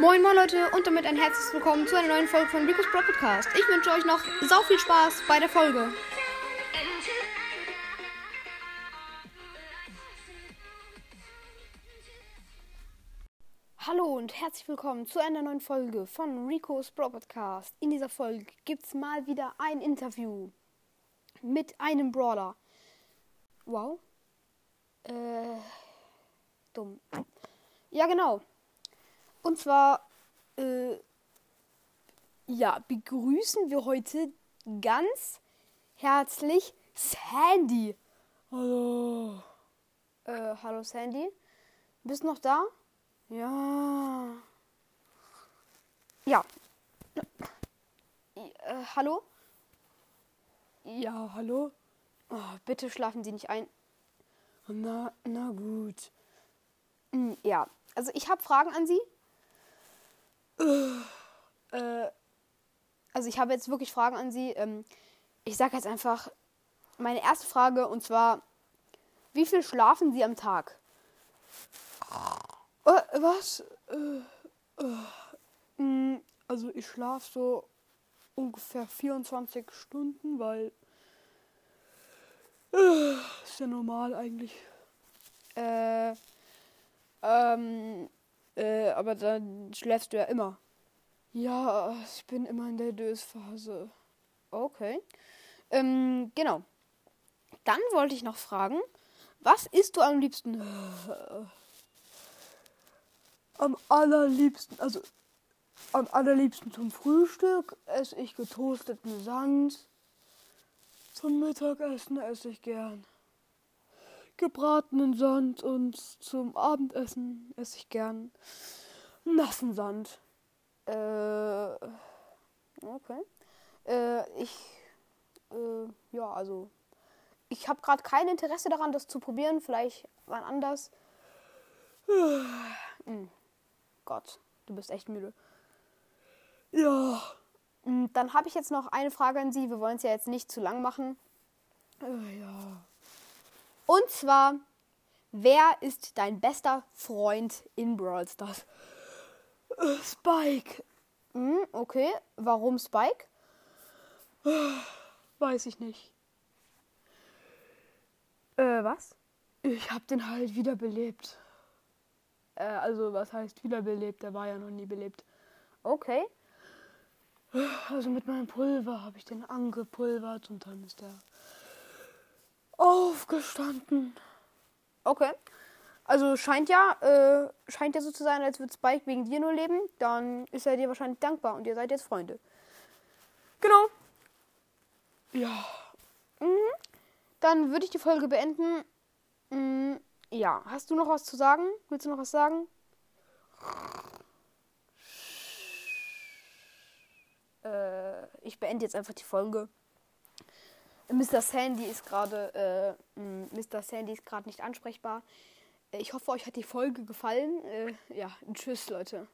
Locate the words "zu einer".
1.88-2.06, 15.08-15.42